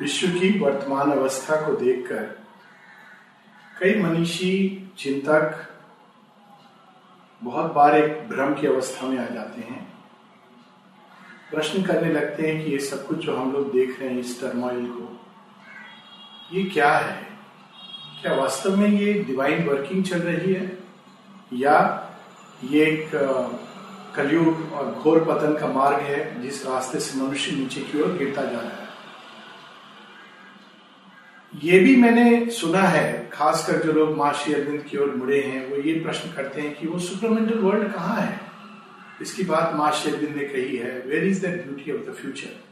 [0.00, 2.22] विश्व की वर्तमान अवस्था को देखकर
[3.80, 4.52] कई मनीषी
[4.98, 5.70] चिंतक
[7.42, 9.92] बहुत बार एक भ्रम की अवस्था में आ जाते हैं।
[11.50, 14.40] प्रश्न करने लगते हैं कि ये सब कुछ जो हम लोग देख रहे हैं इस
[14.40, 15.20] टर्मोइल को,
[16.52, 17.26] ये क्या है?
[18.22, 20.78] क्या वास्तव में ये डिवाइन वर्किंग चल रही है?
[21.52, 21.76] या
[22.64, 23.10] ये एक,
[24.16, 28.42] कलयुग और घोर पतन का मार्ग है जिस रास्ते से मनुष्य नीचे की ओर गिरता
[28.42, 28.83] जा रहा है?
[31.54, 35.76] ये भी मैंने सुना है, खासकर जो लोग माँ अरविंद की ओर मुड़े हैं, वो
[35.82, 38.40] ये प्रश्न करते हैं कि वो सुपरमेंटल वर्ल्ड कहाँ है?
[39.22, 42.62] इसकी बात माँ अरविंद ने कही है where is that beauty of the future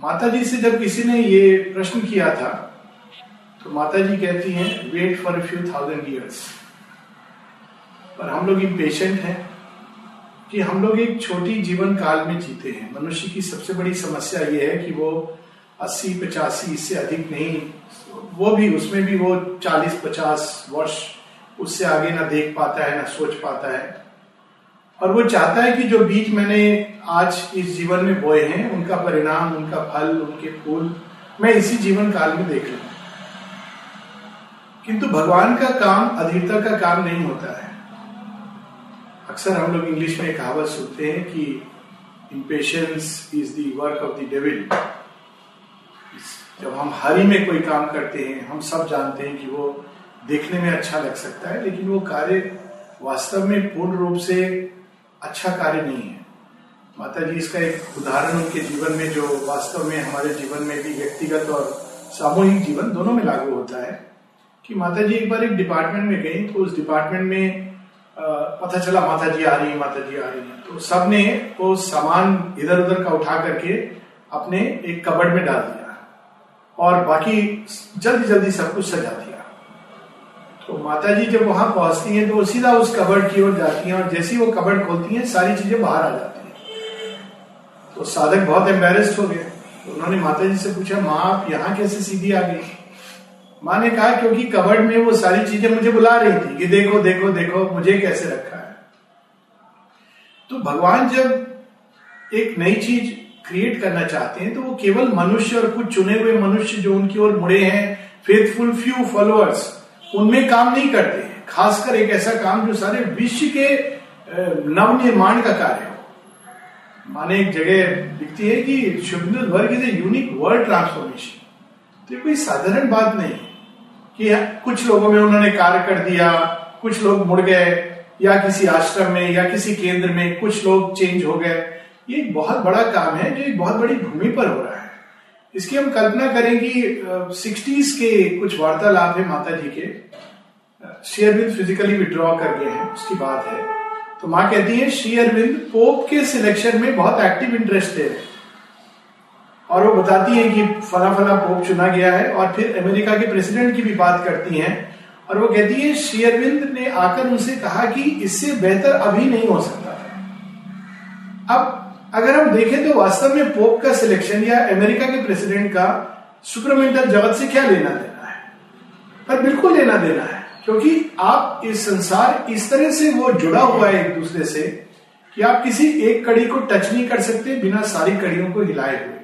[0.00, 2.50] माता जी से जब किसी ने ये प्रश्न किया था
[3.64, 6.42] तो माता जी कहती हैं wait for a few thousand years
[8.18, 9.38] पर हम लोग इम्पेशेंट हैं
[10.50, 14.40] कि हम लोग एक छोटी जीवन काल में जीते हैं। मनुष्य की सबसे बड़ी समस्या
[14.48, 15.10] ये है कि वो
[15.80, 17.70] अस्सी पचासी इससे अधिक नहीं।
[18.34, 20.98] वो भी, उसमें भी वो चालीस पचास वर्ष
[21.60, 24.04] उससे आगे ना देख पाता है, ना सोच पाता है।
[25.02, 28.96] और वो चाहता है कि जो बीज मैंने आज इस जीवन में बोए हैं, उनका
[28.96, 31.02] परिणाम, उनका फल, उनके फूल
[31.40, 32.76] मैं इसी जीवन काल में देख लू।
[34.86, 37.68] किंतु भगवान का काम, अधीरता का काम नहीं होता है।
[39.28, 41.62] अक्सर हम लोग इंग्लिश में कहावत सुनते हैं कि
[42.32, 44.68] impatience is work of the devil
[46.60, 49.84] जब हम हरी में कोई काम करते हैं, हम सब जानते हैं कि वो
[50.28, 52.58] देखने में अच्छा लग सकता है, लेकिन वो कार्य
[53.02, 54.44] वास्तव में पूर्ण रूप से
[55.22, 56.16] अच्छा कार्य नहीं है।
[56.98, 60.94] माता जी इसका एक उदाहरण उनके जीवन में जो वास्तव में हमारे जीवन में भी
[60.94, 61.64] व्यक्तिगत और
[62.12, 63.92] सामूहिक जीवन दोनों में लागू होता है
[64.64, 67.66] कि माता जी एक बार एक डिपार्टमेंट में गई तो उस डिपार्टमेंट में
[68.16, 71.20] पता चला माता जी आ रही है माता जी आ रही है। तो सबने
[71.60, 73.76] वो सामान इधर उधर का उठा करके
[74.32, 75.77] अपने एक कबड़ में डाल दिया।
[76.78, 77.66] और बाकी
[77.98, 79.44] जल्दी जल्दी सब कुछ सजा दिया।
[80.66, 83.90] तो माता जी जब वहाँ पहुँचती हैं तो वो सीधा उस कबर्ड की ओर जाती
[83.90, 86.54] हैं और जैसे ही वो कबर्ड खोलती हैं, सारी चीज़ें बाहर आ जाती हैं।
[87.94, 91.76] तो साधक बहुत एम्बेरस्ड हो गए। तो उन्होंने माता जी से पूछा, माँ, आप यहाँ
[91.76, 92.60] कैसे सीधी आ गई?
[93.64, 96.98] माँ ने कहा, क्योंकि कबर्ड में वो सारी चीज़ें मुझे बुला रही थी। कि देखो
[96.98, 98.76] देखो देखो, मुझे कैसे रखा है?
[100.50, 101.46] तो भगवान जब
[102.34, 106.32] एक नई चीज़ क्रिएट करना चाहते हैं तो वो केवल मनुष्य और कुछ चुने हुए
[106.38, 107.84] मनुष्य जो उनकी ओर मुड़े हैं
[108.26, 109.66] फेथफुल फ्यू फॉलोअर्स
[110.14, 113.68] उनमें काम नहीं करते हैं। खासकर एक ऐसा काम जो सारे विश्व के
[114.70, 115.94] नव निर्माण का कार्य हो।
[117.08, 121.36] माने एक जगह दिखती है कि शुभनुल वर्ग is a unique world transformation
[122.08, 123.32] तो कोई साधारण बात नहीं
[124.18, 126.30] कि कुछ लोगों में उन्होंने कार्य कर दिया,
[126.82, 127.66] कुछ लोग मुड़ गए,
[128.22, 131.60] या किसी आश्रम में, या किसी केंद्र में कुछ लोग चेंज हो गए।
[132.08, 134.90] ये एक बहुत बड़ा काम है, जो एक बहुत बड़ी भूमि पर हो रहा है।
[135.54, 137.02] इसकी हम कल्पना करें कि
[137.36, 139.86] सिक्सटीज के कुछ वार्तालाप है माता जी के
[141.06, 143.62] श्री अरविंद फिजिकली विड्रॉ कर गए हैं, उसकी बात है।
[144.20, 148.26] तो माँ कहती है, श्री अरविंद पोप के सिलेक्शन में बहुत एक्टिव इंटरेस्टेड है।
[149.68, 153.26] और वो बताती है कि फला फला पोप चुना गया है, और फिर अमेरिका के
[153.26, 154.96] प्रेसिडेंट की भी बात करती हैं।
[155.30, 159.48] और वो कहती है, श्री अरविंद ने आकर उनसे कहा कि इससे बेहतर अभी नहीं
[159.48, 159.86] हो सकता
[161.50, 165.86] अब अगर हम देखें तो वास्तव में पोप का सिलेक्शन या अमेरिका के प्रेसिडेंट का
[166.44, 168.36] सुपरमेंटल जगत से क्या लेना देना है?
[169.28, 173.88] पर बिल्कुल लेना देना है, क्योंकि आप इस संसार इस तरह से वो जुड़ा हुआ
[173.88, 174.62] है एक दूसरे से
[175.36, 178.96] कि आप किसी एक कड़ी को टच नहीं कर सकते बिना सारी कड़ियों को हिलाए
[178.96, 179.16] हुए।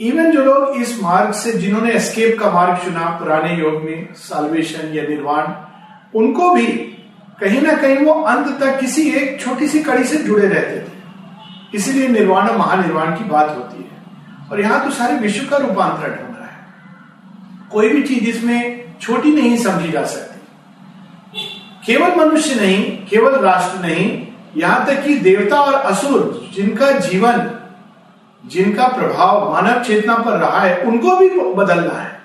[0.00, 4.94] इवन जो लोग इस मार्ग से जिन्होंने एस्केप का मार्ग चुना पुराने योग में साल्वेशन
[4.94, 5.52] या निर्वाण,
[6.18, 6.66] उनको भी
[7.40, 10.98] कहीं ना कहीं वो अंत तक किसी एक छोटी सी कड़ी से जुड़े रहते थे।
[11.74, 13.90] इसीलिए निर्वाण और महानिर्वाण की बात होती है।
[14.52, 16.66] और यहाँ तो सारे विश्व का रूपांतरण हो रहा है।
[17.72, 20.30] कोई भी चीज़ इसमें छोटी नहीं समझी जा सकती।
[21.86, 24.26] केवल मनुष्य नहीं, केवल राष्ट्र नहीं,
[24.56, 27.50] यहाँ तक कि देवता और असुर, जिनका जीवन,
[28.46, 32.20] जिनका प्रभाव मानव चेतना पर रहा है, उनको भी बदलना है।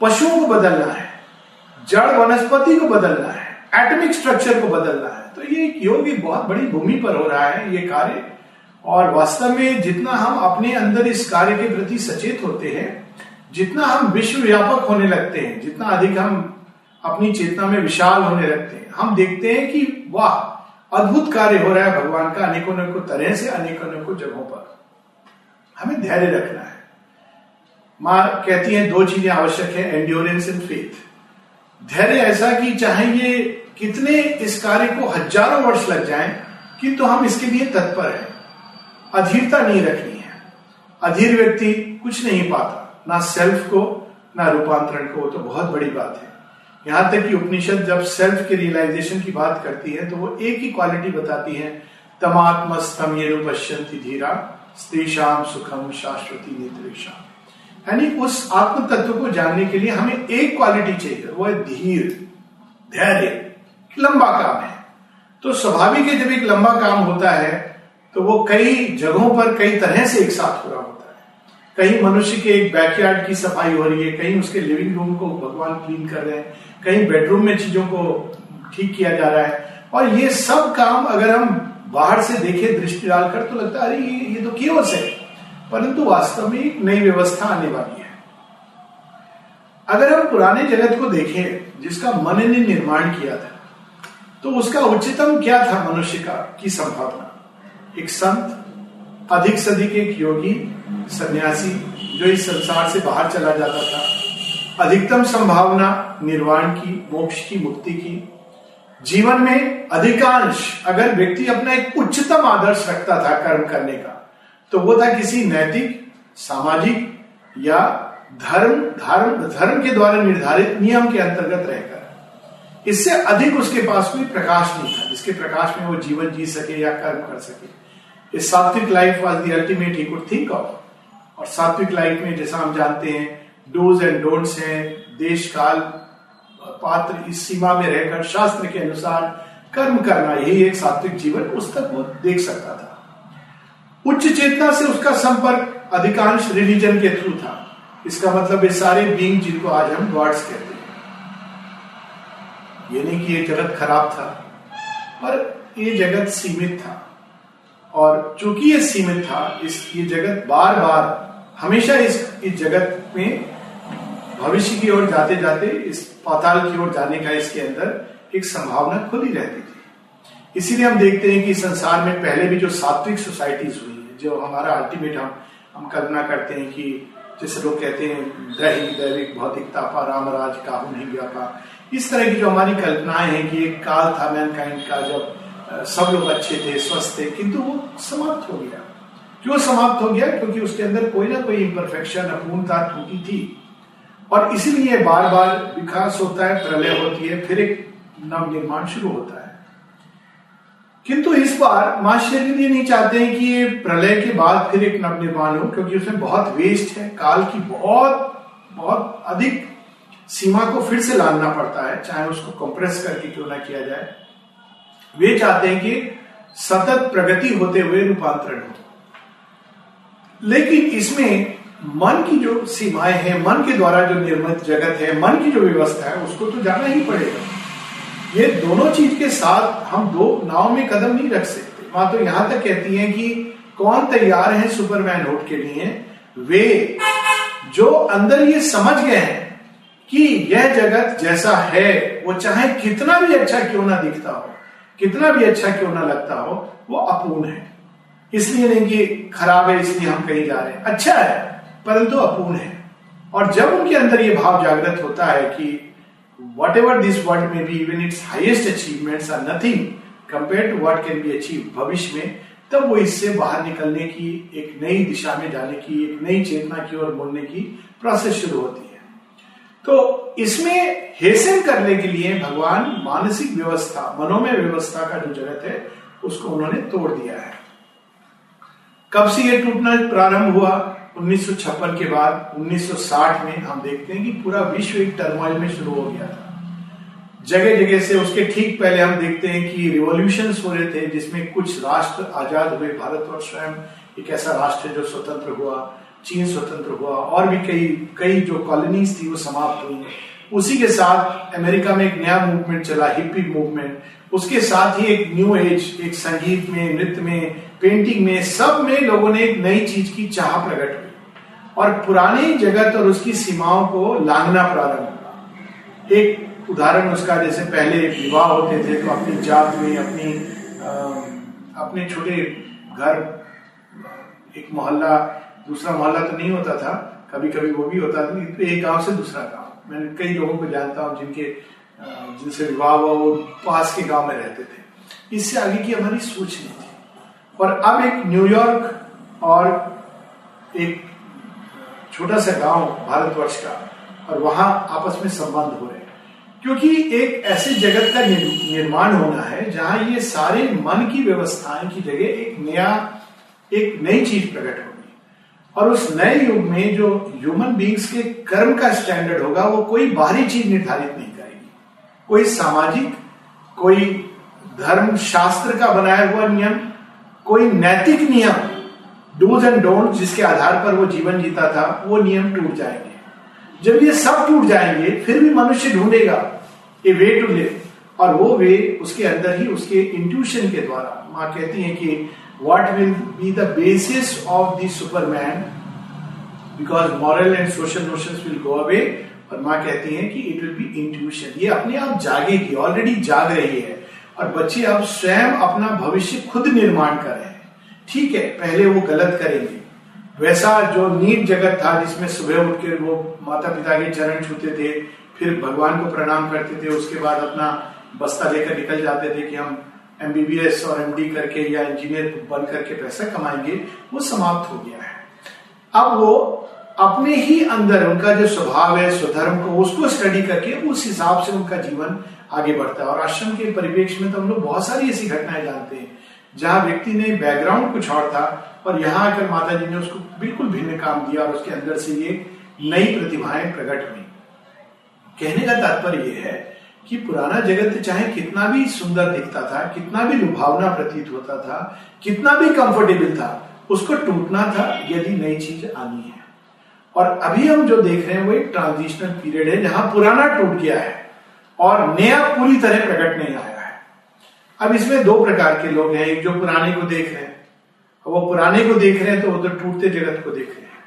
[0.00, 1.08] पशुओं को बदलना है।
[1.88, 6.66] जड़ वनस्पति को बदलना है। एटमिक स्ट्रक्चर को बदलना है। तो ये योग बहुत बड़ी
[6.66, 8.41] भूमि पर हो रहा है, ये कार्य।
[8.84, 12.88] और वास्तव में जितना हम अपने अंदर इस कार्य के प्रति सचेत होते हैं,
[13.52, 16.48] जितना हम विश्व व्यापक होने लगते हैं, जितना अधिक हम
[17.02, 20.50] अपनी चेतना में विशाल होने लगते हैं, हम देखते हैं कि वाह,
[20.92, 24.80] अद्भुत कार्य हो रहा है भगवान का अनेकों अनेकों तरह से, अनेकों अनेकों जगहों पर।
[25.76, 26.80] हमें धैर्य रखना है।
[28.00, 31.00] माँ कहती है, दो चीज़ें आवश्यक है एंड्योरेंस एंड फेथ
[31.82, 33.42] धैर्य ऐसा कि चाहे ये
[33.78, 36.28] कितने इस कार्य को हज़ारों वर्ष लग जाएँ,
[36.80, 38.31] किंतु तो हम इसके लिए तत्पर हैं।
[39.14, 40.42] अधीरता नहीं रखनी है।
[41.02, 46.20] अधीर व्यक्ति कुछ नहीं पाता। ना सेल्फ को, ना रूपांतरण को। तो बहुत बड़ी बात
[46.22, 46.30] है।
[46.86, 50.58] यहाँ तक कि उपनिषद जब सेल्फ के रियलाइजेशन की बात करती है तो वो एक
[50.58, 51.70] ही क्वालिटी बताती है।
[52.20, 54.30] तमात्मस्तम ये पश्यंती धीरा
[54.78, 57.28] स्त्रीशाम सुखम शाश्वती नेत्रेशा
[57.88, 62.28] यानी उस आत्म तत्व को जानने के लिए हमें एक क्वालिटी चाहिए। वो है धीर,
[62.92, 63.56] धैर्य
[63.98, 64.76] लंबा काम है।
[65.42, 67.71] तो स्वाभाविक है, जब एक लंबा काम होता है
[68.14, 71.20] तो वो कई जगहों पर कई तरह से एक साथ पूरा होता है।
[71.76, 75.28] कहीं मनुष्य के एक बैकयार्ड की सफ़ाई हो रही है, कहीं उसके लिविंग रूम को
[75.38, 76.52] भगवान क्लीन कर रहे हैं,
[76.84, 78.34] कहीं बेडरूम में चीज़ों को
[78.74, 81.48] ठीक किया जा रहा है। और ये सब काम अगर हम
[81.88, 83.98] बाहर से देखे, दृष्टि डालकर तो लगता है, अरे
[84.34, 85.08] ये तो केवस है।
[85.72, 88.10] परंतु वास्तव में एक नई व्यवस्था आने वाली है।
[89.88, 93.48] अगर हम पुराने जगत को देखें, जिसका मन ने निर्माण किया था
[94.42, 96.32] तो उसका उच्चतम क्या था मनुष्य का,
[96.62, 97.28] की संभावना?
[97.98, 100.54] एक संत, अधिक से अधिक एक योगी,
[101.08, 101.70] सन्यासी,
[102.18, 107.94] जो इस संसार से बाहर चला जाता था। अधिकतम संभावना, निर्वाण की, मोक्ष की, मुक्ति
[107.94, 108.28] की।
[109.00, 114.18] जीवन में अधिकांश, अगर व्यक्ति अपना एक उच्चतम आदर्श रखता था कर्म करने का
[114.72, 117.24] तो वो था किसी नैतिक, सामाजिक
[117.58, 117.78] या
[118.42, 124.24] धर्म धर्म धर्म के द्वारा निर्धारित नियम के अंतर्गत रहकर। इससे अधिक उसके पास कोई
[124.24, 127.81] प्रकाश नहीं था, जिसके प्रकाश में वो जीवन जी सके या कर्म कर सके।
[128.34, 132.56] इस सात्विक life was the ultimate he could think of और सात्विक लाइफ में जैसा
[132.56, 133.26] हम जानते हैं
[133.68, 135.80] डोज एंड डोंट्स हैं, देश, काल,
[136.82, 139.22] पात्र इस सीमा में रहकर शास्त्र के अनुसार
[139.74, 142.88] कर्म करना, यही एक सात्विक जीवन उस तक वो देख सकता था।
[144.06, 147.58] उच्च चेतना से उसका संपर्क अधिकांश रिलीजन के थ्रू था।
[148.06, 150.80] इसका मतलब ये सारे बींग जिनको आज हम गॉड्स कहते हैं।
[152.92, 154.24] ये नहीं कि ये जगत खराब था,
[155.22, 157.11] पर ये जगत सीमित था।
[157.94, 161.20] और चूँकि ये सीमित था, इस, ये जगत बार बार
[161.58, 163.44] हमेशा इस इस जगत में
[164.40, 169.08] भविष्य की ओर जाते जाते इस पाताल की ओर जाने का इसके अंदर एक संभावना
[169.08, 173.80] खुली रहती थी। इसीलिए हम देखते हैं कि संसार में पहले भी जो सात्विक सोसाइटीज
[173.82, 175.34] हुई है, जो हमारा अल्टीमेट हम
[175.76, 178.24] हम कल्पना करते हैं कि जैसे लोग कहते हैं,
[178.60, 181.62] दैहिक, दैविक भौतिक तापा रामराज काहू नहीं व्यापा।
[181.94, 185.41] इस तरह की जो हमारी कल्पनाएँ हैं कि एक काल था मैनकाइंड का जब
[185.72, 188.80] सब लोग अच्छे थे, स्वस्थ थे, किंतु वो समाप्त हो गया।
[189.42, 190.26] क्यों समाप्त हो गया?
[190.26, 193.62] क्योंकि उसके अंदर कोई ना कोई इम्परफेक्शन अपूर्णता त्रुटि थी।
[194.32, 199.08] और इसीलिए बार बार विकास होता है, प्रलय होती है, फिर एक नव निर्माण शुरू
[199.08, 199.66] होता है।
[201.06, 205.04] किंतु इस बार माँ शरीर नहीं चाहते हैं कि ये प्रलय के बाद फिर एक
[205.04, 208.28] नव निर्माण हो, क्योंकि उसमें बहुत वेस्ट है, काल की बहुत
[208.72, 209.68] बहुत अधिक
[210.28, 214.14] सीमा को फिर से लाना पड़ता है, चाहे उसको कंप्रेस करके क्यों ना किया जाए।
[215.18, 216.18] वे चाहते हैं कि
[216.54, 218.74] सतत प्रगति होते हुए रूपांतरण हो।
[220.42, 221.54] लेकिन इसमें
[221.86, 225.60] मन की जो सीमाएँ हैं, मन के द्वारा जो निर्मित जगत है, मन की जो
[225.60, 227.40] व्यवस्था है, उसको तो जाना ही पड़ेगा।
[228.36, 232.20] ये दोनों चीज़ के साथ हम दो नाव में कदम नहीं रख सकते। माँ तो
[232.20, 233.28] यहाँ तक कहती है कि
[233.78, 236.04] कौन तैयार है सुपरमैन होट के लिए?
[236.38, 236.98] वे
[237.74, 239.60] जो अंदर ये समझ गए हैं
[240.10, 244.51] कि यह जगत जैसा है, वो चाहे कितना भी अच्छा क्यों ना दिखता हो
[245.02, 247.70] कितना भी अच्छा क्यों ना लगता हो, वो अपूर्ण है।
[248.32, 252.56] इसलिए नहीं कि खराब है, इसलिए हम कहीं जा रहे हैं। अच्छा है, परंतु अपूर्ण
[252.56, 252.84] है।
[253.34, 255.94] और जब उनके अंदर ये भाव जागृत होता है कि
[256.58, 259.86] वट एवर दिस वर्ल्ड में be even its highest achievements are nothing
[260.30, 262.36] compare to what can be achieve भविष्य में,
[262.72, 266.78] तब वो इससे बाहर निकलने की, एक नई दिशा में जाने की, एक नई चेतना
[266.84, 267.60] की ओर मुड़ने की
[268.00, 268.91] प्रोसेस शुरू होती है।
[269.86, 275.92] तो इसमें हेसन करने के लिए भगवान मानसिक व्यवस्था, मनोमय व्यवस्था का जो जगत है,
[276.24, 277.54] उसको उन्होंने तोड़ दिया है।
[279.12, 280.98] कब से यह टूटना प्रारंभ हुआ?
[281.18, 285.90] 1956 के बाद 1960 में हम देखते हैं कि पूरा विश्व एक टर्मोइल में शुरू
[285.90, 286.48] हो गया था।
[287.46, 291.52] जगह जगह से उसके ठीक पहले हम देखते हैं कि रिवॉल्यूशन हो रहे थे, जिसमें
[291.52, 293.74] कुछ राष्ट्र आज़ाद हुए, भारत और स्वयं
[294.18, 297.86] एक ऐसा राष्ट्र जो स्वतंत्र हुआ। चीन स्वतंत्र हुआ। और भी कई
[298.18, 300.04] कई जो कॉलोनीज थी वो समाप्त हुई।
[300.52, 304.02] उसी के साथ अमेरिका में एक नया मूवमेंट चला हिप्पी मूवमेंट
[304.32, 309.00] उसके साथ ही एक न्यू एज एक संगीत में नृत्य में पेंटिंग में सब में
[309.00, 311.10] लोगों ने एक नई चीज़ की चाह प्रकट हुई।
[311.78, 318.08] और पुरानी जगत और उसकी सीमाओं को लांघना प्रारंभ हुआ। एक उदाहरण उसका जैसे पहले
[318.08, 320.32] विवाह होते थे तो अपनी जात में अपनी
[320.82, 320.90] आ,
[321.82, 322.36] अपने छोटे
[322.98, 323.14] घर
[324.56, 325.14] एक मोहल्ला
[325.68, 326.92] दूसरा मोहल्ला तो नहीं होता था
[327.32, 330.56] कभी कभी वो भी होता था तो एक गाँव से दूसरा गाँव। मैंने कई लोगों
[330.58, 331.44] को जानता हूँ जिनके
[332.38, 333.34] जिनसे विवाह हुआ वो
[333.66, 336.90] पास के गाँव में रहते थे। इससे आगे की हमारी सोच नहीं थी।
[337.58, 339.66] और अब एक न्यूयॉर्क और
[340.76, 341.04] एक
[342.12, 343.74] छोटा सा गाँव भारतवर्ष का,
[344.28, 346.10] और वहाँ आपस में संबंध हो रहे हैं।
[346.62, 352.00] क्योंकि एक ऐसे जगत का निर्माण होना है, जहाँ ये सारे मन की व्यवस्थाएँ की
[352.00, 352.90] जगह एक नया,
[353.72, 354.91] एक नई चीज़ प्रकट होगी
[355.76, 360.10] और उस नए युग में जो ह्यूमन बींग्स के कर्म का स्टैंडर्ड होगा, वो कोई
[360.10, 361.70] बाहरी चीज़ निर्धारित नहीं करेगी।
[362.28, 363.14] कोई सामाजिक,
[363.76, 364.28] कोई
[364.80, 366.74] धर्म शास्त्र का बनाया हुआ नियम,
[367.44, 368.52] कोई नैतिक नियम
[369.38, 373.10] डूज एंड डोंट जिसके आधार पर वो जीवन जीता था, वो नियम टूट जाएँगे।
[373.82, 376.60] जब ये सब टूट जाएँगे, फिर भी मनुष्य ढूंढेगा
[377.06, 377.80] ए वे टू लिव
[378.18, 382.30] और वो वे उसके अंदर ही, उसके इंट्यूशन के द्वारा। माँ कहती है कि
[382.62, 385.64] what will be the basis of the superman?
[386.78, 389.02] Because moral and social notions will go away.
[389.52, 393.52] और माँ कहती हैं कि इट विल बी इंट्यूशन ये अपने आप जागेगी ऑलरेडी जाग
[393.52, 393.96] रही है।
[394.38, 397.76] और बच्चे अब स्वयं अपना भविष्य खुद निर्माण कर रहे हैं।
[398.08, 399.80] ठीक है, पहले वो गलत करेंगे।
[400.40, 404.70] वैसा जो नीट जगत था जिसमें सुबह उठ के वो माता पिता के चरण छूते
[404.78, 405.00] थे,
[405.38, 409.56] फिर भगवान को प्रणाम करते थे, उसके बाद अपना बस्ता लेकर निकल जाते थे कि
[409.56, 409.82] हम
[410.20, 413.74] एमबीबीएस और एमडी करके या इंजीनियर बन करके पैसा कमाएँगे,
[414.12, 415.10] वो समाप्त हो गया है।
[415.94, 416.34] अब वो
[417.00, 421.52] अपने ही अंदर उनका जो स्वभाव है, स्वधर्म को, उसको स्टडी करके उस हिसाब से
[421.52, 422.18] उनका जीवन
[422.52, 425.64] आगे बढ़ता है। और आश्रम के परिवेश में तो हम लोग बहुत सारी ऐसी घटनाएँ
[425.64, 426.18] जानते हैं,
[426.56, 428.44] जहाँ व्यक्ति ने बैकग्राउंड कुछ और था
[428.86, 432.12] और यहाँ आकर माता जी ने उसको बिल्कुल भिन्न काम दिया और उसके अंदर से
[432.14, 432.44] ये
[432.82, 434.20] नई प्रतिभाएँ प्रकट हुई।
[435.38, 436.54] कहने का तात्पर्य यह है
[437.08, 442.00] कि पुराना जगत चाहे कितना भी सुंदर दिखता था, कितना भी लुभावना प्रतीत होता था,
[442.22, 446.42] कितना भी कंफर्टेबल था, उसको टूटना था यदि नई चीज़ आनी है।
[447.16, 450.80] और अभी हम जो देख रहे हैं वो एक ट्रांजिशनल पीरियड है जहाँ पुराना टूट
[450.80, 451.30] गया है
[451.78, 454.00] और नया पूरी तरह प्रकट नहीं आया है।
[454.80, 457.66] अब इसमें दो प्रकार के लोग हैं, एक जो पुराने को देख रहे हैं।
[458.26, 460.98] वो पुराने को देख रहे हैं तो उधर टूटते जगत को देख रहे हैं।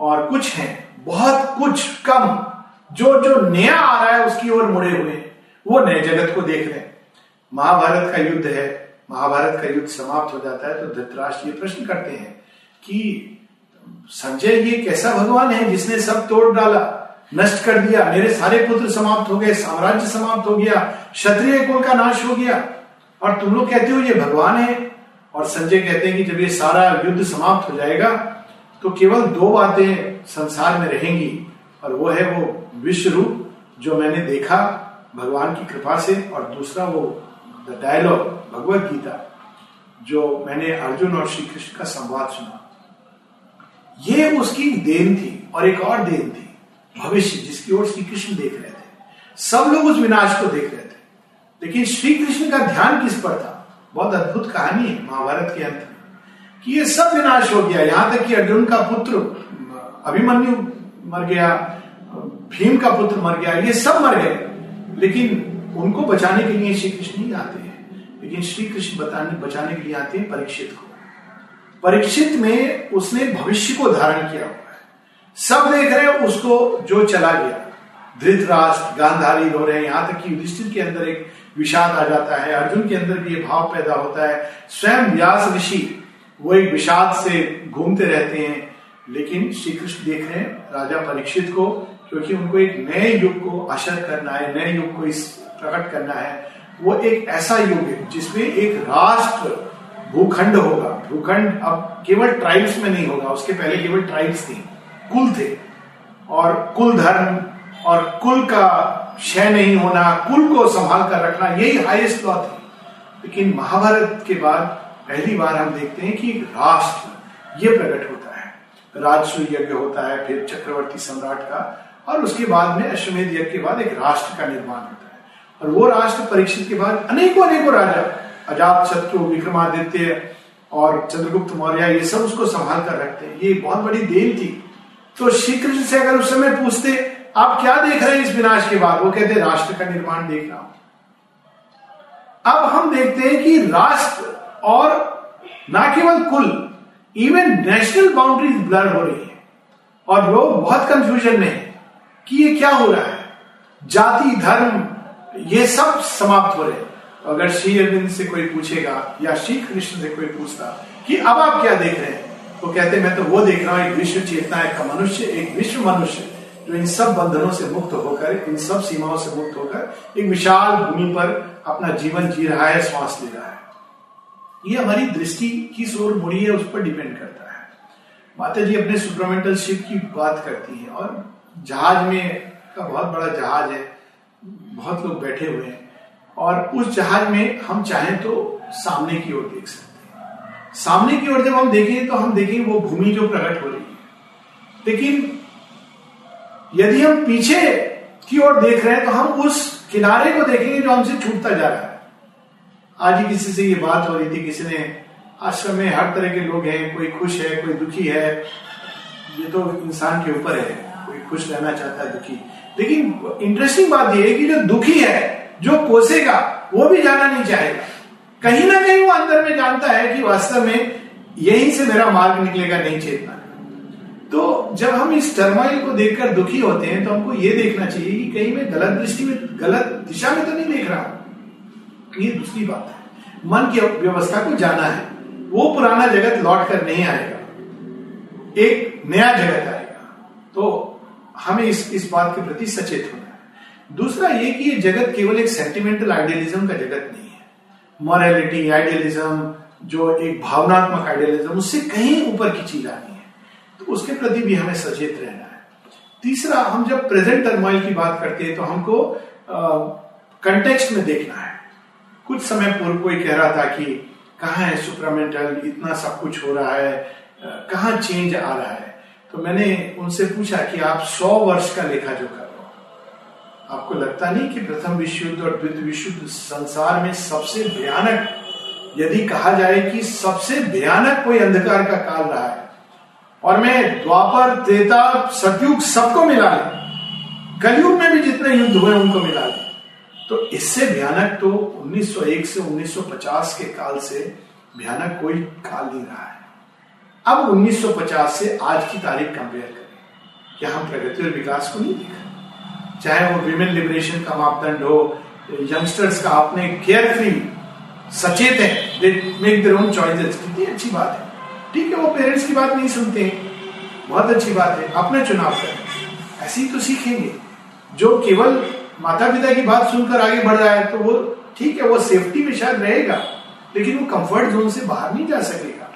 [0.00, 2.49] और कुछ हैं, बहुत कुछ कम
[2.90, 5.12] जो जो नया आ रहा है, उसकी ओर मुड़े हुए
[5.66, 6.96] वो नए जगत को देख रहे हैं।
[7.52, 8.68] महाभारत का युद्ध है,
[9.10, 12.32] महाभारत का युद्ध समाप्त हो जाता है तो धृतराष्ट्र ये प्रश्न करते हैं
[12.82, 13.36] कि
[14.10, 16.82] संजय, ये कैसा भगवान है जिसने सब तोड़ डाला,
[17.34, 20.80] नष्ट कर दिया, मेरे सारे पुत्र समाप्त हो गए, साम्राज्य समाप्त हो गया,
[21.12, 22.62] क्षत्रिय कुल का नाश हो गया।
[23.22, 24.90] और तुम लोग कहते हो ये भगवान है?
[25.34, 28.10] और संजय कहते हैं कि जब ये सारा युद्ध समाप्त हो जाएगा
[28.82, 31.28] तो केवल दो बातें संसार में रहेंगी
[31.84, 36.84] और वो है वो विश्व रूप जो मैंने देखा भगवान की कृपा से, और दूसरा
[36.84, 37.22] वो
[37.68, 38.18] द डायलॉग
[38.52, 39.26] भगवत गीता,
[40.02, 42.56] जो मैंने अर्जुन और श्री कृष्ण का संवाद सुना।
[44.08, 46.58] ये उसकी देन थी और एक और देन थी,
[47.02, 48.88] भविष्य, जिसकी ओर श्री कृष्ण देख रहे थे।
[49.36, 50.98] सब लोग उस विनाश को देख रहे थे।
[51.62, 53.56] लेकिन श्री कृष्ण का ध्यान किस पर था?
[53.94, 55.86] बहुत अद्भुत कहानी है महाभारत के अंत में,
[56.64, 59.12] कि ये सब विनाश हो गया। यहाँ तक कि अर्जुन का पुत्र,
[60.06, 60.69] अभिमन्यु
[61.04, 61.80] मर गया,
[62.50, 64.46] भीम का पुत्र मर गया, ये सब मर गए।
[65.00, 69.74] लेकिन उनको बचाने के लिए श्री कृष्ण नहीं आते हैं। लेकिन श्री कृष्ण बताने, बचाने
[69.74, 70.86] के लिए आते हैं परीक्षित को।
[71.82, 74.60] परीक्षित में उसने भविष्य को धारण किया हुआ है।
[75.36, 77.66] सब देख रहे हैं, उसको जो चला गया।
[78.20, 81.26] धृतराष्ट्र, गांधारी रो रहे हैं। यहाँ तक कि युधिष्ठिर के अंदर एक
[81.58, 85.56] विषाद आ जाता है। अर्जुन के अंदर भी ये भाव पैदा होता है। स्वयं व्यास
[85.56, 86.04] ऋषि,
[86.42, 88.69] वो एक विषाद से घूमते रहते हैं।
[89.08, 91.70] लेकिन श्री कृष्ण देख रहे हैं, राजा परीक्षित को,
[92.08, 96.14] क्योंकि उनको एक नए युग को अशर करना है, नए युग को इस प्रकट करना
[96.14, 96.52] है।
[96.82, 99.70] वो एक ऐसा युग है, जिसमें एक राष्ट्र
[100.12, 104.54] भूखंड होगा। भूखंड अब केवल ट्राइब्स में नहीं होगा, उसके पहले केवल ट्राइब्स थी।
[105.12, 105.70] कुल थे।
[106.30, 107.46] और कुल धर्म
[107.86, 112.56] और कुल का क्षय नहीं होना, कुल को संभाल कर रखना, यही हाईएस्ट लॉ थी।
[113.24, 114.60] लेकिन महाभारत के बाद
[115.08, 117.10] पहली बार हम देखते हैं कि राष्ट्र
[117.64, 118.19] ये प्रकट होता
[118.96, 123.58] राजस्व यज्ञ होता है, फिर चक्रवर्ती सम्राट का, और उसके बाद में अश्वमेध यज्ञ के
[123.58, 125.20] बाद एक राष्ट्र का निर्माण होता है।
[125.62, 130.34] और वो राष्ट्र परीक्षित के बाद अनेकों अनेकों राजा, अजात शत्रु, विक्रमादित्य
[130.72, 134.64] और चंद्रगुप्त मौर्य, ये सब उसको संभाल कर रखते हैं। ये बहुत बड़ी देन थी।
[135.18, 138.70] तो श्री कृष्ण से अगर उस समय पूछते, आप क्या देख रहे हैं इस विनाश
[138.70, 139.00] के बाद?
[139.00, 140.74] वो कहते, राष्ट्र का निर्माण देख रहा हूँ।
[142.44, 144.24] अब हम देखते हैं कि राष्ट्र
[144.64, 145.10] और
[145.70, 146.69] ना केवल कुल
[147.16, 149.42] इवन नेशनल बाउंड्रीज ब्लर हो रही है।
[150.08, 151.80] और लोग बहुत कंफ्यूजन में है
[152.26, 153.18] कि ये क्या हो रहा है।
[153.86, 154.86] जाति, धर्म,
[155.46, 156.88] ये सब समाप्त हो रहे
[157.24, 160.64] तो अगर श्री अरविंद से कोई पूछेगा या श्री कृष्ण से कोई पूछता
[161.06, 162.60] कि अब आप क्या देख रहे हैं?
[162.60, 165.90] तो कहते, मैं तो वो देख रहा हूँ, एक विश्व चेतना, एक मनुष्य, एक विश्व
[165.90, 166.30] मनुष्य,
[166.68, 170.76] जो इन सब बंधनों से मुक्त होकर, इन सब सीमाओं से मुक्त होकर, एक विशाल
[170.76, 173.58] भूमि पर अपना जीवन जी रहा है, श्वास ले रहा है।
[174.64, 177.68] ये हमारी दृष्टि किस ओर मुड़ी है, उस पर डिपेंड करता है।
[178.36, 181.24] माता जी अपने सुपरमेंटल शिप की बात करती है और
[181.66, 183.80] जहाज़ में का बहुत बड़ा जहाज़ है,
[184.42, 185.90] बहुत लोग बैठे हुए हैं
[186.36, 191.32] और उस जहाज़ में हम चाहें तो सामने की ओर देख सकते हैं। सामने की
[191.32, 193.98] ओर जब हम देखें तो हम देखें वो भूमि जो प्रकट हो रही है।
[194.86, 195.38] लेकिन
[196.76, 197.60] यदि हम पीछे
[198.28, 201.68] की ओर देख रहे हैं तो हम उस किनारे को देखेंगे जो हमसे छूटता जा
[201.68, 201.99] रहा है।
[203.00, 204.78] आज ही किसी से ये बात हो रही थी, किसी ने
[205.42, 208.26] आश्रम में हर तरह के लोग हैं, कोई खुश है, कोई दुखी है,
[209.38, 210.74] ये तो इंसान के ऊपर है,
[211.06, 212.40] कोई खुश रहना चाहता है, दुखी।
[212.78, 215.18] लेकिन इंटरेस्टिंग बात यह है कि जो दुखी है,
[215.62, 216.38] जो कोसेगा,
[216.74, 217.82] वो भी जाना नहीं चाहेगा।
[218.42, 221.00] कहीं ना कहीं वो अंदर में जानता है कि वास्तव में
[221.38, 223.32] यहीं से मेरा मार्ग निकलेगा, नहीं चेतना।
[224.32, 228.12] तो जब हम इस टर्माइल को देखकर दुखी होते हैं तो हमको ये देखना चाहिए
[228.12, 231.18] कि कहीं मैं गलत दृष्टि में, गलत दिशा में तो नहीं देख रहा हूँ।
[232.20, 235.04] ये दूसरी बात है। मन की व्यवस्था को जाना है।
[235.50, 237.36] वो पुराना जगत लौट कर नहीं आएगा।
[238.58, 240.00] एक नया जगत आएगा।
[240.54, 240.64] तो
[241.36, 245.38] हमें इस इस बात के प्रति सचेत होना है। दूसरा ये कि ये जगत केवल
[245.38, 247.46] एक सेंटिमेंटल आइडियलिज्म का जगत नहीं है।
[248.02, 253.34] मॉरलिटी आइडियलिज्म जो एक भावनात्मक आइडियलिज्म उससे कहीं ऊपर की चीज़ आनी है।
[253.78, 255.62] तो उसके प्रति भी हमें सचेत रहना है।
[256.22, 259.02] तीसरा, हम जब प्रेजेंट टर्मोइल की बात करते हैं तो हमको
[260.42, 261.58] कंटेक्स्ट में देखना है।
[262.30, 263.84] कुछ समय पूर्व कोई कह रहा था कि
[264.40, 265.60] कहा है सुपरामेंटल?
[265.64, 266.92] इतना सब कुछ हो रहा है।
[267.44, 268.90] कहा चेंज आ रहा है?
[269.32, 272.48] तो मैंने उनसे पूछा कि आप सौ वर्ष का लेखा जो कर रहे
[273.70, 278.28] आपको लगता नहीं कि प्रथम विश्व युद्ध और द्वितीय विश्व युद्ध संसार में सबसे भयानक,
[278.98, 282.68] यदि कहा जाए कि सबसे भयानक कोई अंधकार का काल रहा है?
[283.44, 286.50] और मैं द्वापर, त्रेता, सतयुग सबको मिला
[287.62, 289.59] कलयुग में भी जितने युद्ध हुए, उनको मिला ले।
[290.30, 294.18] तो इससे भयानक तो 1901 से 1950 के काल से
[294.76, 295.34] भयानक कोई
[295.64, 296.38] काल नहीं रहा है।
[297.26, 301.94] अब 1950 से आज की तारीख कंपेयर करें क्या हम प्रगति और विकास को नहीं
[301.94, 304.96] देखा। चाहे वो विमेन लिबरेशन का मापदंड हो
[305.52, 307.30] यंगस्टर्स का अपने केयर फ्री
[308.18, 308.70] सचेत है
[309.42, 312.88] मेक देयर ओन चॉइसेस कितनी अच्छी बात है। ठीक है, वो पेरेंट्स की बात नहीं
[312.88, 313.24] सुनते
[314.08, 315.78] बहुत अच्छी बात है, अपने चुनाव करें।
[316.42, 317.32] ऐसे ही तो सीखेंगे।
[317.92, 318.56] जो केवल
[319.00, 321.12] माता पिता की बात सुनकर आगे बढ़ रहा है तो वो
[321.58, 323.14] ठीक है, वो सेफ्टी में शायद रहेगा,
[323.76, 325.88] लेकिन वो कंफर्ट जोन से बाहर नहीं जा सकेगा।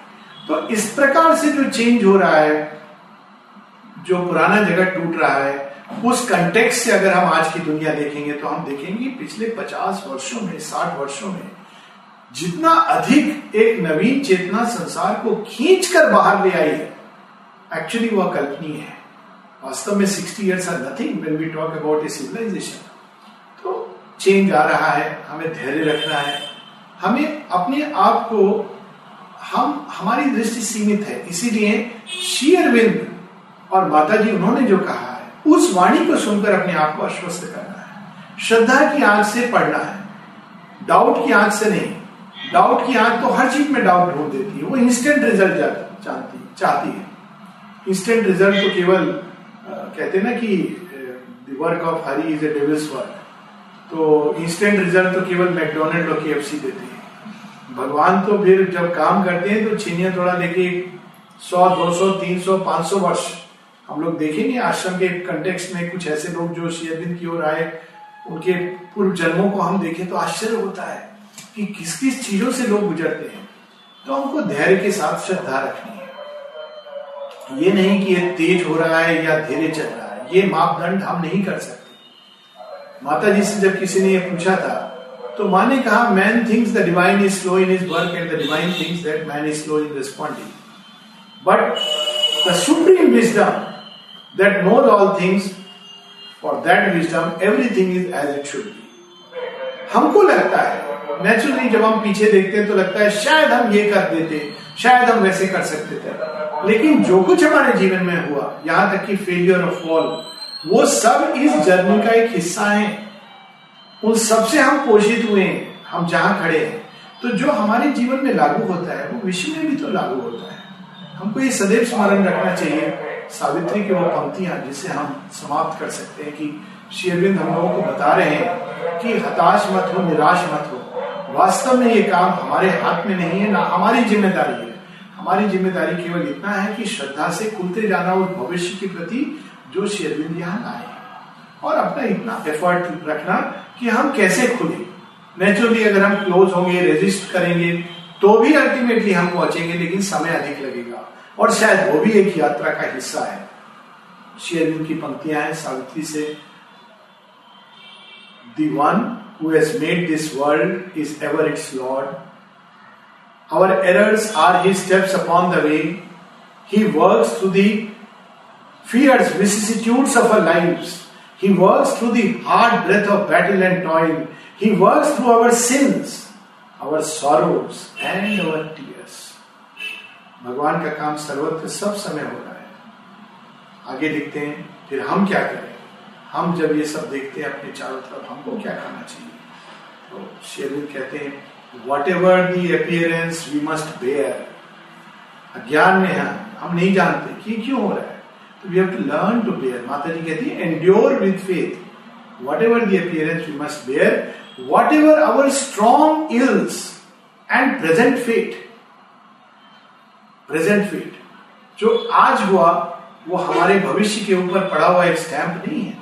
[0.49, 2.83] तो इस प्रकार से जो चेंज हो रहा है,
[4.07, 5.73] जो पुराना जगह टूट रहा है,
[6.05, 10.41] उस कंटेक्स से अगर हम आज की दुनिया देखेंगे तो हम देखेंगे पिछले पचास वर्षों
[10.41, 11.51] में, साठ वर्षों में,
[12.31, 16.93] जितना अधिक एक नवीन चेतना संसार को खींच कर बाहर ले आई है
[17.73, 18.97] एक्चुअली वह कल्पनीय है।
[19.63, 22.91] वास्तव में sixty years are nothing when we talk about a civilization
[24.21, 26.39] change आ रहा है, हमें धैर्य रखना है।
[27.01, 28.41] हमें अपने आप को,
[29.45, 33.07] हम, हमारी दृष्टि सीमित है, इसीलिए शेयरविंद
[33.73, 37.45] और माता जी उन्होंने जो कहा है, उस वाणी को सुनकर अपने आप को आश्वस्त
[37.45, 40.03] करना है। श्रद्धा की आँख से पढ़ना है।
[40.89, 44.59] डाउट की आँख से नहीं डाउट की आँख तो हर चीज़ में डाउट ढूंढ देती
[44.59, 45.57] है, वो इंस्टेंट रिज़ल्ट
[46.05, 47.07] चाहती चाहती है।
[47.89, 49.05] इंस्टेंट रिज़ल्ट तो केवल
[49.69, 50.57] कहते ना कि
[51.59, 53.21] work of hurry is a devil's work
[53.91, 56.93] तो इंस्टेंट रिज़ल्ट तो केवल मैकडोनल्ड और के देते हैं।
[57.77, 60.91] भगवान तो फिर जब काम करते हैं तो छीनिया थोड़ा देखिए
[61.43, 63.33] सौ, दो सौ, तीन सौ, पाँच सौ वर्ष
[63.89, 67.73] हम लोग देखेंगे आश्रम के कंटेक्स्ट में कुछ ऐसे लोग जो शेयरबिंद की ओर आए,
[68.31, 68.53] उनके
[68.95, 71.01] पूर्व जन्मों को हम देखें तो आश्चर्य होता है
[71.57, 73.49] कि किस किस चीज़ों से लोग गुजरते हैं।
[74.05, 78.99] तो हमको धैर्य के साथ श्रद्धा रखनी है। ये नहीं कि ये तेज हो रहा
[78.99, 81.84] है या धीरे चल रहा है, ये मापदंड हम नहीं कर सकते।
[83.03, 84.75] माता जी से जब किसी ने ये पूछा था
[85.39, 88.35] तो माँ ने कहा man thinks the divine is slow in is work and the
[88.35, 90.49] divine thinks that man is slow in responding
[91.47, 91.61] but
[92.49, 93.51] the supreme wisdom
[94.35, 95.51] that knows all things
[96.43, 98.83] for that wisdom everything is as it should be
[99.95, 100.83] हमको लगता है
[101.23, 104.39] naturally जब हम पीछे देखते हैं तो लगता है शायद हम ये कर देते,
[104.79, 109.07] शायद हम वैसे कर सकते थे। लेकिन जो कुछ हमारे जीवन में हुआ, यहाँ तक
[109.07, 110.09] कि फेलियर ऑफ़ फॉल
[110.67, 112.87] वो सब इस जर्नी का एक हिस्सा है।
[114.03, 116.83] उन सबसे हम पोषित हुए हैं, हम जहाँ खड़े हैं।
[117.23, 120.53] तो जो हमारे जीवन में लागू होता है, वो विश्व में भी तो लागू होता
[120.53, 120.63] है।
[121.17, 122.91] हमको ये सदैव स्मरण रखना चाहिए,
[123.31, 126.51] सावित्री की वो पंक्तियाँ जिसे हम समाप्त कर सकते हैं कि
[126.93, 131.77] शेरविंद हम लोगों को बता रहे हैं कि हताश मत हो, निराश मत हो। वास्तव
[131.77, 134.73] में ये काम हमारे हाथ में नहीं है, ना हमारी ज़िम्मेदारी है।
[135.17, 139.21] हमारी ज़िम्मेदारी केवल इतना है कि श्रद्धा से खुलते जाना उस भविष्य के प्रति
[139.75, 140.93] जो शेरविंद यहाँ लाए
[141.63, 143.37] और अपना इतना एफर्ट रखना
[143.79, 144.85] कि हम कैसे खुले।
[145.37, 147.73] नेचुरली अगर हम क्लोज होंगे रेजिस्ट करेंगे
[148.21, 151.09] तो भी अल्टीमेटली हम पहुँचेंगे, लेकिन समय अधिक लगेगा।
[151.39, 153.49] और शायद वो भी एक यात्रा का हिस्सा है।
[154.41, 156.37] शेरविंद की पंक्तियाँ हैं, सावित्री से
[159.35, 162.09] who has made this world is ever its lord
[163.51, 165.79] our errors are his steps upon the way
[166.69, 167.69] he works through the
[168.85, 171.07] fears, vicissitudes of our lives.
[171.39, 174.29] He works through the hard breath of battle and toil.
[174.57, 176.31] He works through our sins,
[176.81, 179.15] our sorrows, and our tears.
[180.45, 182.67] भगवान का काम सर्वत्र सब समय हो रहा है
[183.89, 185.73] आगे लिखते हैं फिर हम क्या करें
[186.33, 189.31] हम जब ये सब देखते हैं अपने चारों तरफ़ हमको क्या करना चाहिए
[190.11, 196.27] तो शेरविंद कहते हैं whatever the appearance we must bear अज्ञान में है
[196.61, 198.14] हम नहीं जानते कि क्यों हो रहा है
[198.65, 203.49] तो we have to learn to bear माता जी कहती है faith whatever the appearance
[203.49, 204.35] we must bear
[204.93, 207.03] whatever our strong ills
[207.53, 208.69] and present fate
[210.49, 211.13] present fate
[211.79, 212.71] जो आज हुआ,
[213.29, 215.99] वो हमारे भविष्य के ऊपर पड़ा हुआ एक स्टैंप नहीं है।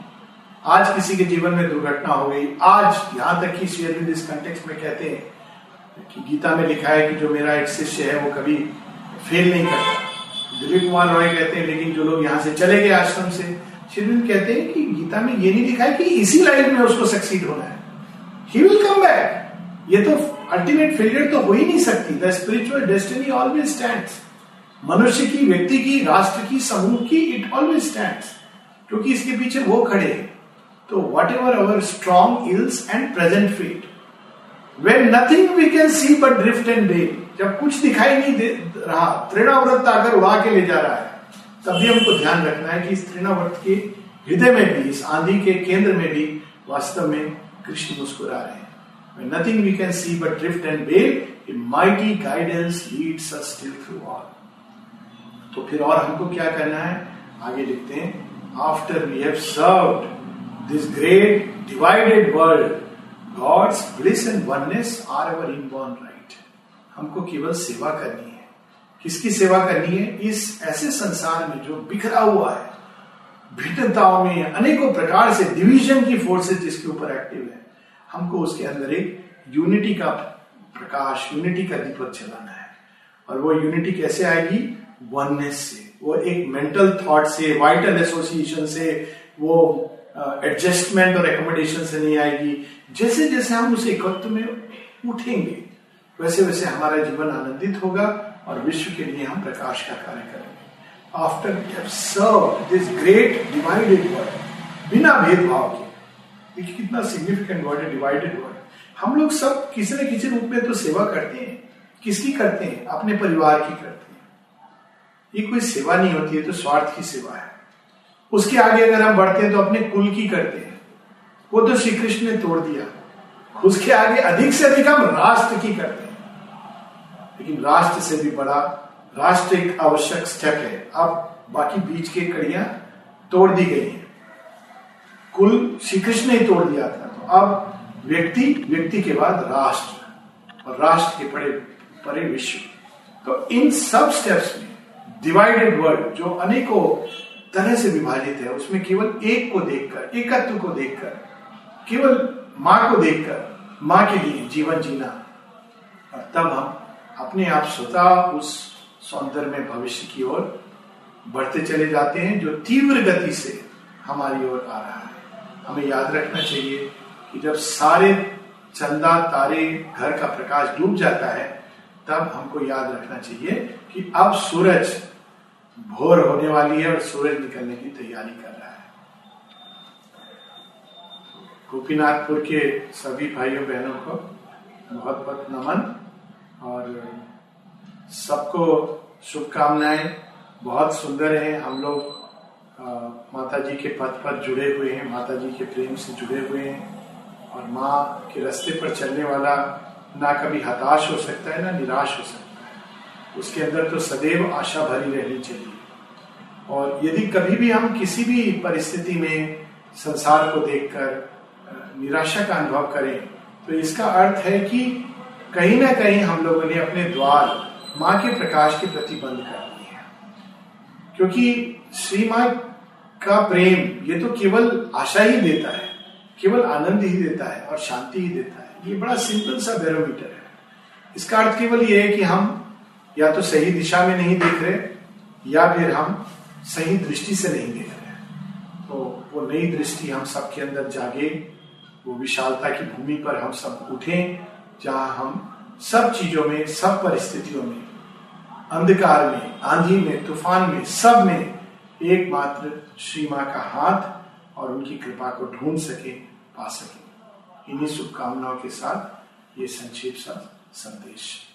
[0.64, 2.84] आज किसी के जीवन में दुर्घटना हो गई। आज
[3.16, 5.22] यहाँ तक कि शेयर इस कंटेक्स में कहते हैं
[6.14, 8.56] कि गीता में लिखा है कि जो मेरा एक शिष्य है, वो कभी
[9.30, 10.11] फेल नहीं करता।
[10.60, 13.42] दिलीप कुमार रॉय कहते हैं, लेकिन जो लोग यहाँ से चले गए आश्रम से
[13.94, 17.06] शेरविंद कहते हैं कि गीता में ये नहीं लिखा है कि इसी लाइफ में उसको
[17.06, 17.80] सक्सीड होना है।
[18.48, 20.16] ही विल कम बैक ये तो
[20.52, 24.04] अल्टीमेट फेलियर तो हो ही नहीं सकती। The spiritual destiny always stand
[24.82, 28.22] मनुष्य की, व्यक्ति की, राष्ट्र की, समूह की इट ऑलवेज स्टैंड
[28.90, 30.30] क्योंकि इसके पीछे वो खड़े हैं।
[30.88, 31.00] तो
[31.32, 33.84] whatever our strong ills and present fate
[34.78, 37.04] when nothing we can see but drift and bale
[37.42, 41.10] जब कुछ दिखाई नहीं दे रहा, तृणाव्रत अगर उड़ा के ले जा रहा है,
[41.66, 43.74] तब भी हमको ध्यान रखना है कि इस तृणाव्रत के
[44.26, 46.24] हृदय में भी, इस आंधी के केंद्र में भी
[46.68, 47.30] वास्तव में
[47.66, 51.10] कृष्ण मुस्कुरा रहे हैं। Nothing we can see but drift and bale
[51.50, 54.24] a mighty guidance leads us still through all
[55.54, 56.94] तो फिर और हमको क्या करना है?
[57.42, 58.10] आगे लिखते हैं।
[58.62, 62.72] After we have served this great divided world
[63.38, 66.11] God's bliss and oneness are ever inborn right
[66.96, 68.48] हमको केवल सेवा करनी है।
[69.02, 70.18] किसकी सेवा करनी है?
[70.18, 72.70] इस ऐसे संसार में जो बिखरा हुआ है।
[73.54, 77.60] भिन्नताओं में अनेकों प्रकार से डिवीज़न की फोर्सेस जिसके ऊपर एक्टिव है,
[78.12, 80.10] हमको उसके अंदर एक यूनिटी का
[80.74, 82.66] प्रकाश यूनिटी का दीपक चलाना है।
[83.28, 84.58] और वो यूनिटी कैसे आएगी?
[85.12, 88.90] वननेस से। वो एक मेंटल थॉट से वाइटल एसोसिएशन से,
[89.40, 89.54] वो
[90.44, 94.46] एडजस्टमेंट और एकोमोडेशन से नहीं आएगी। जैसे जैसे हम उस एकत्व में
[95.08, 95.61] उठेंगे
[96.22, 98.04] वैसे वैसे हमारा जीवन आनंदित होगा
[98.48, 100.50] और विश्व के लिए हम प्रकाश का कार्य करेंगे।
[101.14, 105.84] After serve this great divided world बिना भेदभाव के,
[106.56, 108.56] देखिए कितना सिग्निफिकेंट वर्ड है डिवाइडेड वर्ड
[108.98, 111.58] हम लोग सब किसी न किसी रूप में तो सेवा करते हैं।
[112.02, 112.84] किसकी करते हैं?
[112.86, 114.20] अपने परिवार की करते हैं।
[115.34, 117.50] ये कोई सेवा नहीं होती है तो स्वार्थ की सेवा है।
[118.32, 120.80] उसके आगे अगर हम बढ़ते हैं तो अपने कुल की करते हैं।
[121.52, 122.86] वो तो श्री कृष्ण ने तोड़ दिया।
[123.64, 126.01] उसके आगे अधिक से अधिक हम राष्ट्र की करते हैं।
[127.42, 128.58] लेकिन राष्ट्र से भी बड़ा,
[129.18, 132.64] राष्ट्र एक आवश्यक स्टेप है। अब बाकी बीच के कड़ियाँ
[133.30, 134.06] तोड़ दी गई हैं।
[135.34, 140.76] कुल श्री कृष्ण ने तोड़ दिया था। तो अब व्यक्ति व्यक्ति के बाद राष्ट्र और
[140.76, 141.50] राष्ट्र के पड़े
[142.06, 142.58] परे विश्व।
[143.26, 144.68] तो इन सब स्टेप्स में
[145.22, 147.06] डिवाइडेड वर्ल्ड जो अनेकों
[147.54, 151.08] तरह से विभाजित है, उसमें केवल एक को देखकर, एकत्व को देखकर,
[151.88, 155.06] केवल माँ को देखकर, माँ के लिए जीवन जीना।
[156.14, 156.78] और तब हम
[157.26, 160.64] अपने आप स्वतः उस सौंदर्य में भविष्य की ओर
[161.28, 163.70] बढ़ते चले जाते हैं, जो तीव्र गति से
[164.04, 165.10] हमारी ओर आ रहा है।
[165.66, 166.90] हमें याद रखना चाहिए
[167.32, 168.38] कि जब सारे
[168.74, 171.64] चंदा, तारे, घर का प्रकाश डूब जाता है,
[172.08, 175.02] तब हमको याद रखना चाहिए कि अब सूरज
[175.78, 178.92] भोर होने वाली है और सूरज निकलने की तैयारी कर रहा है।
[181.70, 184.36] गोपीनाथपुर के सभी भाइयों, बहनों को
[184.92, 186.01] बहुत बहुत नमन।
[186.62, 187.10] और
[188.14, 188.64] सबको
[189.24, 190.04] शुभकामनाएँ।
[190.64, 192.20] बहुत सुंदर है हम लोग।
[193.34, 196.60] माता जी के पथ पर जुड़े हुए हैं माता जी के प्रेम से जुड़े हुए
[196.60, 199.54] हैं। और माँ के रास्ते पर चलने वाला
[200.16, 204.52] ना कभी हताश हो सकता है, ना निराश हो सकता है। उसके अंदर तो सदैव
[204.54, 205.72] आशा भरी रहनी चाहिए।
[206.70, 211.30] और यदि कभी भी हम किसी भी परिस्थिति में संसार को देखकर
[212.00, 213.16] निराशा का अनुभव करें
[213.66, 214.80] तो इसका अर्थ है कि
[215.54, 217.48] कहीं ना कहीं हम लोगों ने अपने द्वार
[217.98, 220.04] माँ के प्रकाश के प्रति बंद कर दिए हैं।
[221.16, 221.44] क्योंकि
[221.96, 222.48] श्री माँ
[223.20, 225.88] का प्रेम ये तो केवल आशा ही देता है,
[226.40, 230.24] केवल आनंद ही देता है और शांति ही देता है। ये बड़ा सिंपल सा बैरोमीटर
[230.26, 230.42] है।
[231.16, 232.58] इसका अर्थ केवल ये है कि हम
[233.16, 234.78] या तो सही दिशा में नहीं देख रहे,
[235.46, 236.24] या फिर हम
[236.66, 238.94] सही दृष्टि से नहीं देख रहे। तो
[239.32, 241.28] वो नई दृष्टि हम सबके अंदर जागे,
[242.06, 244.18] वो विशालता की भूमि पर हम सब उठे
[244.84, 245.48] जहाँ हम
[245.80, 247.88] सब चीज़ों में, सब परिस्थितियों में,
[248.72, 251.60] अंधकार में, आंधी में, तूफ़ान में, सब में
[252.02, 256.10] एकमात्र श्री माँ का हाथ और उनकी कृपा को ढूंढ सके,
[256.56, 261.51] पा सके। इन्हीं शुभकामनाओं के साथ ये संक्षेप सा संदेश।